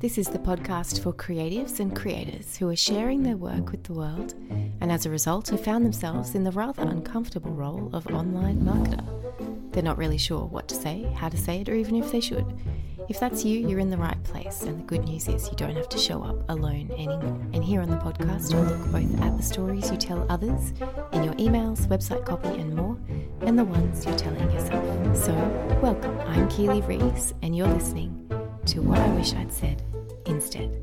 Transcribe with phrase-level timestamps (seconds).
[0.00, 3.94] This is the podcast for creatives and creators who are sharing their work with the
[3.94, 4.32] world
[4.80, 9.04] and as a result have found themselves in the rather uncomfortable role of online marketer.
[9.72, 12.20] They're not really sure what to say, how to say it, or even if they
[12.20, 12.46] should.
[13.08, 15.74] If that's you, you're in the right place, and the good news is you don't
[15.74, 17.40] have to show up alone anymore.
[17.52, 20.74] And here on the podcast, we'll look both at the stories you tell others
[21.12, 22.96] in your emails, website copy, and more,
[23.40, 25.16] and the ones you're telling yourself.
[25.16, 25.34] So,
[25.82, 26.16] welcome.
[26.20, 28.30] I'm Keely Rees, and you're listening
[28.66, 29.82] to What I Wish I'd Said
[30.28, 30.80] instead.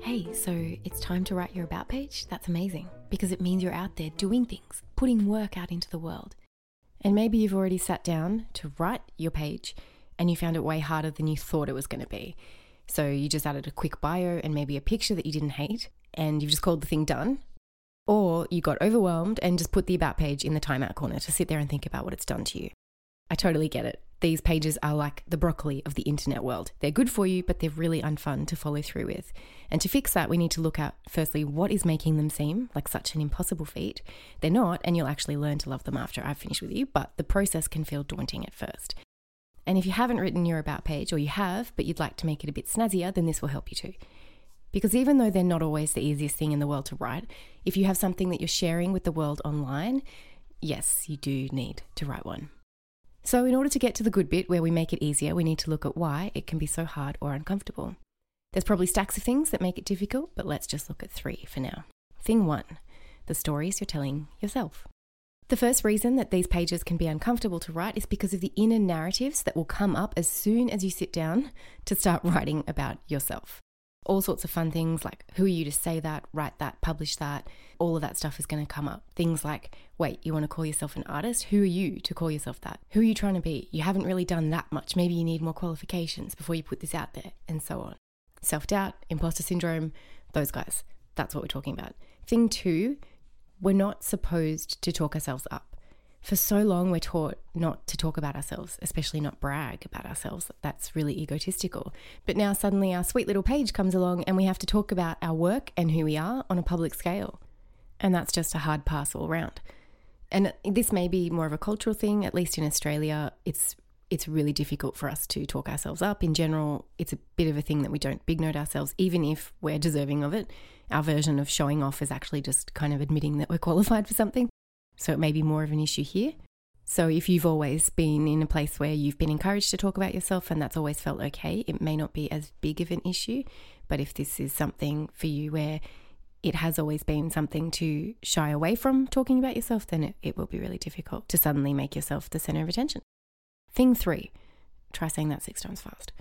[0.00, 0.52] Hey, so
[0.84, 2.26] it's time to write your about page?
[2.28, 5.98] That's amazing because it means you're out there doing things, putting work out into the
[5.98, 6.36] world.
[7.00, 9.76] And maybe you've already sat down to write your page
[10.18, 12.36] and you found it way harder than you thought it was going to be.
[12.88, 15.88] So you just added a quick bio and maybe a picture that you didn't hate
[16.14, 17.38] and you've just called the thing done.
[18.06, 21.32] Or you got overwhelmed and just put the about page in the timeout corner to
[21.32, 22.70] sit there and think about what it's done to you.
[23.28, 24.00] I totally get it.
[24.20, 26.72] These pages are like the broccoli of the internet world.
[26.80, 29.32] They're good for you, but they're really unfun to follow through with.
[29.70, 32.70] And to fix that, we need to look at firstly what is making them seem
[32.74, 34.00] like such an impossible feat.
[34.40, 37.12] They're not, and you'll actually learn to love them after I've finished with you, but
[37.18, 38.94] the process can feel daunting at first.
[39.66, 42.26] And if you haven't written your about page, or you have, but you'd like to
[42.26, 43.92] make it a bit snazzier, then this will help you too.
[44.72, 47.30] Because even though they're not always the easiest thing in the world to write,
[47.64, 50.02] if you have something that you're sharing with the world online,
[50.60, 52.50] yes, you do need to write one.
[53.26, 55.42] So, in order to get to the good bit where we make it easier, we
[55.42, 57.96] need to look at why it can be so hard or uncomfortable.
[58.52, 61.44] There's probably stacks of things that make it difficult, but let's just look at three
[61.48, 61.84] for now.
[62.22, 62.78] Thing one
[63.26, 64.86] the stories you're telling yourself.
[65.48, 68.52] The first reason that these pages can be uncomfortable to write is because of the
[68.54, 71.50] inner narratives that will come up as soon as you sit down
[71.86, 73.60] to start writing about yourself
[74.06, 77.16] all sorts of fun things like who are you to say that, write that, publish
[77.16, 77.46] that.
[77.78, 79.02] All of that stuff is going to come up.
[79.14, 81.44] Things like, wait, you want to call yourself an artist?
[81.44, 82.80] Who are you to call yourself that?
[82.92, 83.68] Who are you trying to be?
[83.70, 84.96] You haven't really done that much.
[84.96, 87.96] Maybe you need more qualifications before you put this out there, and so on.
[88.40, 89.92] Self doubt, imposter syndrome,
[90.32, 90.84] those guys.
[91.16, 91.94] That's what we're talking about.
[92.26, 92.96] Thing two,
[93.60, 95.75] we're not supposed to talk ourselves up
[96.26, 100.50] for so long we're taught not to talk about ourselves, especially not brag about ourselves.
[100.60, 101.94] That's really egotistical.
[102.26, 105.18] But now suddenly our sweet little page comes along and we have to talk about
[105.22, 107.40] our work and who we are on a public scale.
[108.00, 109.60] And that's just a hard pass all round.
[110.32, 113.76] And this may be more of a cultural thing, at least in Australia, it's
[114.10, 116.24] it's really difficult for us to talk ourselves up.
[116.24, 119.24] In general, it's a bit of a thing that we don't big note ourselves, even
[119.24, 120.50] if we're deserving of it.
[120.90, 124.14] Our version of showing off is actually just kind of admitting that we're qualified for
[124.14, 124.48] something.
[124.96, 126.32] So it may be more of an issue here.
[126.84, 130.14] So if you've always been in a place where you've been encouraged to talk about
[130.14, 133.42] yourself and that's always felt okay, it may not be as big of an issue.
[133.88, 135.80] But if this is something for you where
[136.42, 140.36] it has always been something to shy away from talking about yourself, then it, it
[140.36, 143.02] will be really difficult to suddenly make yourself the center of attention.
[143.72, 144.30] Thing three,
[144.92, 146.12] try saying that six times fast.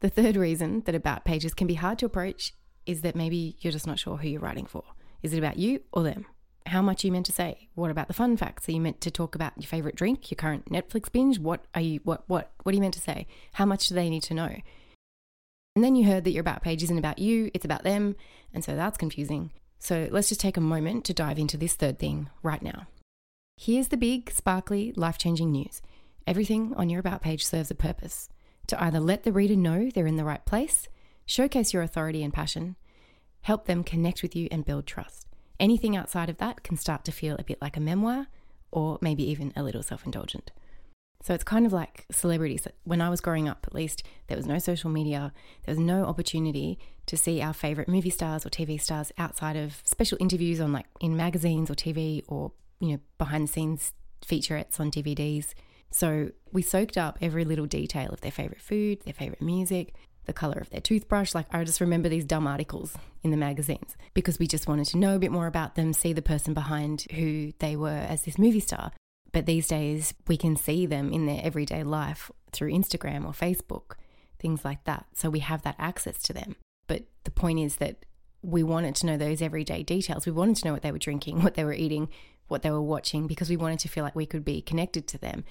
[0.00, 2.52] The third reason that about pages can be hard to approach
[2.84, 4.84] is that maybe you're just not sure who you're writing for.
[5.22, 6.26] Is it about you or them?
[6.66, 7.68] How much are you meant to say?
[7.74, 8.68] What about the fun facts?
[8.68, 11.38] Are you meant to talk about your favorite drink, your current Netflix binge?
[11.38, 13.26] What are you what what what are you meant to say?
[13.54, 14.56] How much do they need to know?
[15.76, 18.16] And then you heard that your about page isn't about you, it's about them,
[18.52, 19.50] and so that's confusing.
[19.78, 22.86] So let's just take a moment to dive into this third thing right now.
[23.56, 25.82] Here's the big, sparkly, life-changing news.
[26.26, 28.28] Everything on your about page serves a purpose
[28.68, 30.88] to either let the reader know they're in the right place,
[31.26, 32.76] showcase your authority and passion,
[33.42, 35.26] help them connect with you and build trust.
[35.60, 38.26] Anything outside of that can start to feel a bit like a memoir
[38.70, 40.50] or maybe even a little self indulgent.
[41.22, 42.68] So it's kind of like celebrities.
[42.82, 45.32] When I was growing up, at least, there was no social media,
[45.64, 49.80] there was no opportunity to see our favorite movie stars or TV stars outside of
[49.84, 54.78] special interviews on like in magazines or TV or, you know, behind the scenes featurettes
[54.78, 55.54] on DVDs.
[55.90, 59.94] So we soaked up every little detail of their favorite food, their favorite music,
[60.26, 61.34] the color of their toothbrush.
[61.34, 64.98] Like, I just remember these dumb articles in the magazines because we just wanted to
[64.98, 68.38] know a bit more about them, see the person behind who they were as this
[68.38, 68.92] movie star.
[69.32, 73.96] But these days, we can see them in their everyday life through Instagram or Facebook,
[74.38, 75.06] things like that.
[75.14, 76.56] So we have that access to them.
[76.86, 78.04] But the point is that
[78.42, 80.26] we wanted to know those everyday details.
[80.26, 82.08] We wanted to know what they were drinking, what they were eating,
[82.48, 85.18] what they were watching, because we wanted to feel like we could be connected to
[85.18, 85.44] them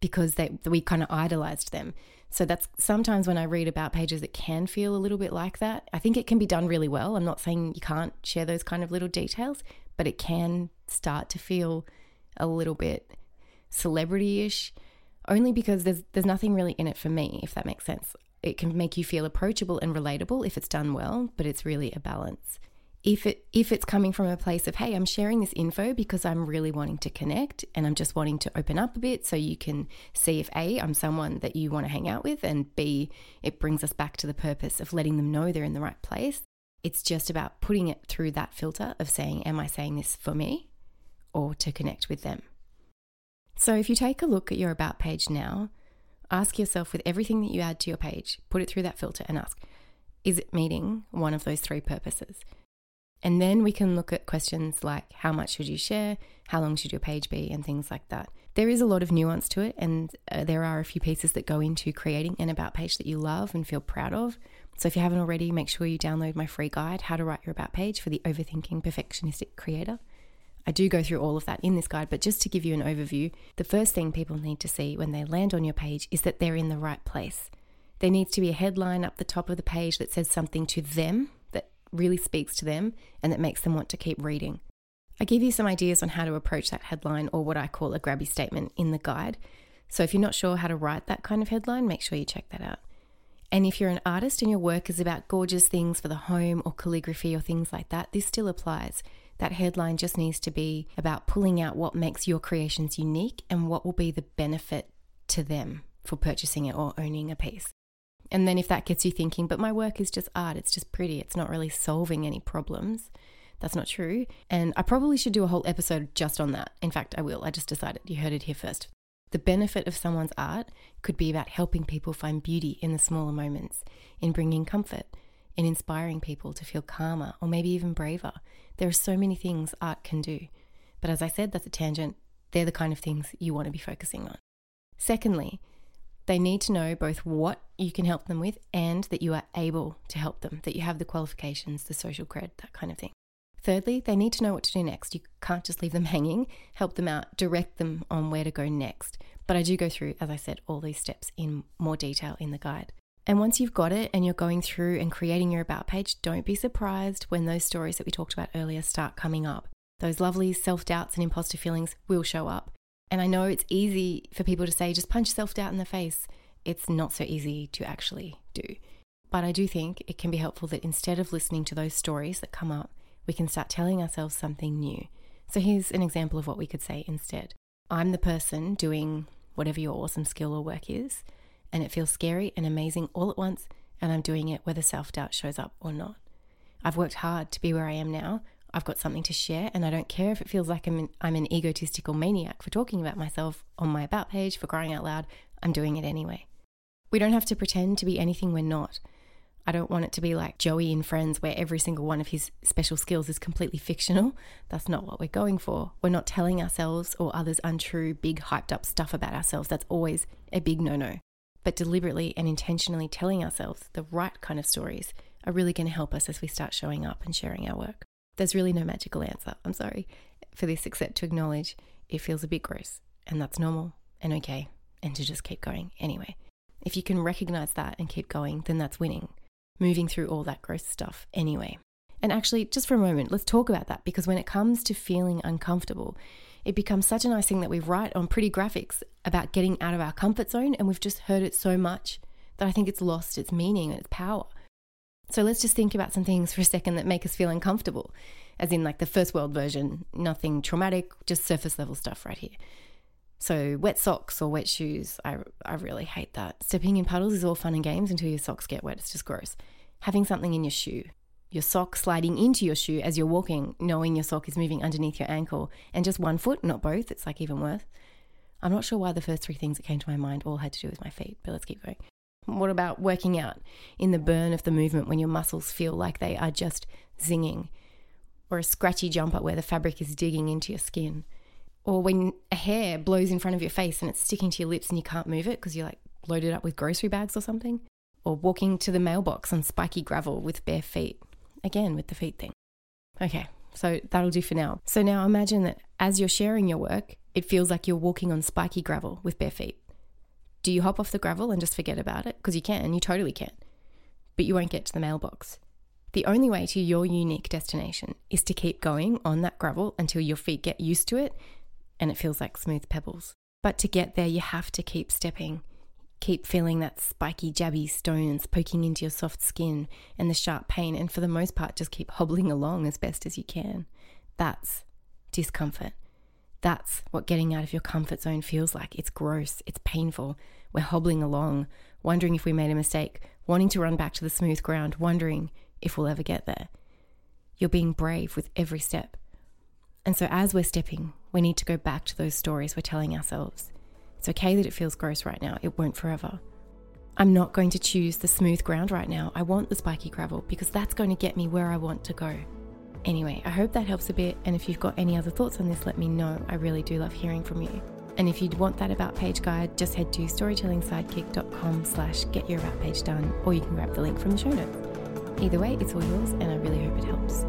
[0.00, 1.94] because they we kind of idolized them.
[2.32, 5.58] So that's sometimes when I read about pages it can feel a little bit like
[5.58, 5.90] that.
[5.92, 7.14] I think it can be done really well.
[7.14, 9.62] I'm not saying you can't share those kind of little details,
[9.98, 11.86] but it can start to feel
[12.38, 13.12] a little bit
[13.68, 14.72] celebrity-ish
[15.28, 18.16] only because there's there's nothing really in it for me if that makes sense.
[18.42, 21.92] It can make you feel approachable and relatable if it's done well, but it's really
[21.92, 22.58] a balance.
[23.04, 26.24] If it if it's coming from a place of hey i'm sharing this info because
[26.24, 29.34] i'm really wanting to connect and i'm just wanting to open up a bit so
[29.34, 32.74] you can see if a i'm someone that you want to hang out with and
[32.76, 33.10] b
[33.42, 36.00] it brings us back to the purpose of letting them know they're in the right
[36.02, 36.42] place.
[36.84, 40.34] It's just about putting it through that filter of saying am i saying this for
[40.34, 40.68] me
[41.32, 42.42] or to connect with them?
[43.56, 45.70] So if you take a look at your about page now
[46.30, 49.24] ask yourself with everything that you add to your page put it through that filter
[49.28, 49.58] and ask
[50.24, 52.40] is it meeting one of those three purposes
[53.22, 56.76] and then we can look at questions like how much should you share, how long
[56.76, 58.28] should your page be, and things like that.
[58.54, 61.32] There is a lot of nuance to it, and uh, there are a few pieces
[61.32, 64.38] that go into creating an about page that you love and feel proud of.
[64.76, 67.40] So if you haven't already, make sure you download my free guide, How to Write
[67.46, 70.00] Your About Page for the Overthinking Perfectionistic Creator.
[70.66, 72.74] I do go through all of that in this guide, but just to give you
[72.74, 76.08] an overview, the first thing people need to see when they land on your page
[76.10, 77.50] is that they're in the right place.
[78.00, 80.66] There needs to be a headline up the top of the page that says something
[80.66, 81.30] to them
[81.92, 84.60] really speaks to them and that makes them want to keep reading.
[85.20, 87.94] I give you some ideas on how to approach that headline or what I call
[87.94, 89.36] a grabby statement in the guide.
[89.88, 92.24] So if you're not sure how to write that kind of headline, make sure you
[92.24, 92.78] check that out.
[93.52, 96.62] And if you're an artist and your work is about gorgeous things for the home
[96.64, 99.02] or calligraphy or things like that, this still applies.
[99.38, 103.68] That headline just needs to be about pulling out what makes your creations unique and
[103.68, 104.88] what will be the benefit
[105.28, 107.68] to them for purchasing it or owning a piece.
[108.32, 110.90] And then if that gets you thinking, but my work is just art, it's just
[110.90, 113.10] pretty, it's not really solving any problems.
[113.60, 114.24] That's not true.
[114.48, 116.72] And I probably should do a whole episode just on that.
[116.80, 117.44] In fact, I will.
[117.44, 118.00] I just decided.
[118.06, 118.88] You heard it here first.
[119.32, 120.70] The benefit of someone's art
[121.02, 123.84] could be about helping people find beauty in the smaller moments,
[124.18, 125.04] in bringing comfort,
[125.54, 128.32] in inspiring people to feel calmer or maybe even braver.
[128.78, 130.48] There are so many things art can do.
[131.02, 132.16] But as I said, that's a tangent.
[132.52, 134.38] They're the kind of things you want to be focusing on.
[134.96, 135.60] Secondly,
[136.26, 139.44] they need to know both what you can help them with and that you are
[139.56, 142.98] able to help them, that you have the qualifications, the social cred, that kind of
[142.98, 143.10] thing.
[143.62, 145.14] Thirdly, they need to know what to do next.
[145.14, 148.68] You can't just leave them hanging, help them out, direct them on where to go
[148.68, 149.18] next.
[149.46, 152.50] But I do go through, as I said, all these steps in more detail in
[152.50, 152.92] the guide.
[153.26, 156.44] And once you've got it and you're going through and creating your about page, don't
[156.44, 159.68] be surprised when those stories that we talked about earlier start coming up.
[160.00, 162.72] Those lovely self doubts and imposter feelings will show up.
[163.12, 165.84] And I know it's easy for people to say, just punch self doubt in the
[165.84, 166.26] face.
[166.64, 168.76] It's not so easy to actually do.
[169.30, 172.40] But I do think it can be helpful that instead of listening to those stories
[172.40, 172.90] that come up,
[173.26, 175.08] we can start telling ourselves something new.
[175.50, 177.52] So here's an example of what we could say instead
[177.90, 179.26] I'm the person doing
[179.56, 181.22] whatever your awesome skill or work is,
[181.70, 183.68] and it feels scary and amazing all at once,
[184.00, 186.16] and I'm doing it whether self doubt shows up or not.
[186.82, 188.40] I've worked hard to be where I am now,
[188.74, 191.08] I've got something to share, and I don't care if it feels like I'm an,
[191.20, 195.04] I'm an egotistical maniac for talking about myself on my About page, for crying out
[195.04, 195.26] loud.
[195.62, 196.46] I'm doing it anyway.
[197.10, 198.98] We don't have to pretend to be anything we're not.
[199.66, 202.28] I don't want it to be like Joey in Friends, where every single one of
[202.28, 204.34] his special skills is completely fictional.
[204.70, 205.92] That's not what we're going for.
[206.02, 209.68] We're not telling ourselves or others untrue, big, hyped up stuff about ourselves.
[209.68, 211.18] That's always a big no no.
[211.62, 215.14] But deliberately and intentionally telling ourselves the right kind of stories
[215.44, 218.04] are really going to help us as we start showing up and sharing our work.
[218.36, 220.08] There's really no magical answer, I'm sorry,
[220.54, 221.76] for this except to acknowledge
[222.08, 224.68] it feels a bit gross, and that's normal and okay,
[225.02, 226.36] and to just keep going anyway.
[226.80, 229.28] If you can recognize that and keep going, then that's winning,
[229.78, 231.78] moving through all that gross stuff anyway.
[232.22, 234.94] And actually, just for a moment, let's talk about that because when it comes to
[234.94, 236.16] feeling uncomfortable,
[236.64, 239.94] it becomes such a nice thing that we write on pretty graphics about getting out
[239.94, 242.20] of our comfort zone, and we've just heard it so much
[242.58, 244.46] that I think it's lost its meaning and its power.
[245.32, 248.14] So let's just think about some things for a second that make us feel uncomfortable,
[248.60, 252.50] as in like the first world version, nothing traumatic, just surface level stuff right here.
[253.38, 256.62] So wet socks or wet shoes, I, I really hate that.
[256.62, 258.98] Stepping in puddles is all fun and games until your socks get wet.
[258.98, 259.56] It's just gross.
[260.00, 261.04] Having something in your shoe,
[261.50, 265.18] your sock sliding into your shoe as you're walking, knowing your sock is moving underneath
[265.18, 267.10] your ankle, and just one foot, not both.
[267.10, 267.84] It's like even worse.
[268.62, 270.74] I'm not sure why the first three things that came to my mind all had
[270.74, 271.96] to do with my feet, but let's keep going.
[272.46, 273.58] What about working out
[273.98, 276.86] in the burn of the movement when your muscles feel like they are just
[277.20, 277.68] zinging?
[278.50, 281.24] Or a scratchy jumper where the fabric is digging into your skin?
[281.84, 284.68] Or when a hair blows in front of your face and it's sticking to your
[284.68, 287.40] lips and you can't move it because you're like loaded up with grocery bags or
[287.40, 287.80] something?
[288.24, 291.20] Or walking to the mailbox on spiky gravel with bare feet?
[291.64, 292.52] Again, with the feet thing.
[293.20, 294.80] Okay, so that'll do for now.
[294.84, 298.42] So now imagine that as you're sharing your work, it feels like you're walking on
[298.42, 299.78] spiky gravel with bare feet.
[300.62, 302.36] Do you hop off the gravel and just forget about it?
[302.36, 303.50] Because you can, you totally can.
[304.36, 305.58] But you won't get to the mailbox.
[306.12, 310.20] The only way to your unique destination is to keep going on that gravel until
[310.20, 311.34] your feet get used to it
[311.98, 313.34] and it feels like smooth pebbles.
[313.62, 315.62] But to get there, you have to keep stepping.
[316.20, 320.94] keep feeling that spiky, jabby stones poking into your soft skin and the sharp pain,
[320.94, 323.86] and for the most part, just keep hobbling along as best as you can.
[324.36, 324.84] That's
[325.32, 325.92] discomfort.
[326.62, 328.94] That's what getting out of your comfort zone feels like.
[328.94, 330.38] It's gross, it's painful.
[330.72, 331.66] We're hobbling along,
[332.02, 335.50] wondering if we made a mistake, wanting to run back to the smooth ground, wondering
[335.80, 336.68] if we'll ever get there.
[337.58, 339.16] You're being brave with every step.
[340.06, 343.16] And so, as we're stepping, we need to go back to those stories we're telling
[343.16, 343.72] ourselves.
[344.18, 346.40] It's okay that it feels gross right now, it won't forever.
[347.16, 349.32] I'm not going to choose the smooth ground right now.
[349.34, 352.14] I want the spiky gravel because that's going to get me where I want to
[352.14, 352.36] go.
[353.04, 354.36] Anyway, I hope that helps a bit.
[354.44, 356.40] And if you've got any other thoughts on this, let me know.
[356.48, 357.82] I really do love hearing from you.
[358.18, 362.60] And if you'd want that about page guide, just head to storytellingsidekick.com slash get your
[362.60, 365.40] about page done, or you can grab the link from the show notes.
[365.40, 367.44] Either way, it's all yours, and I really hope it helps.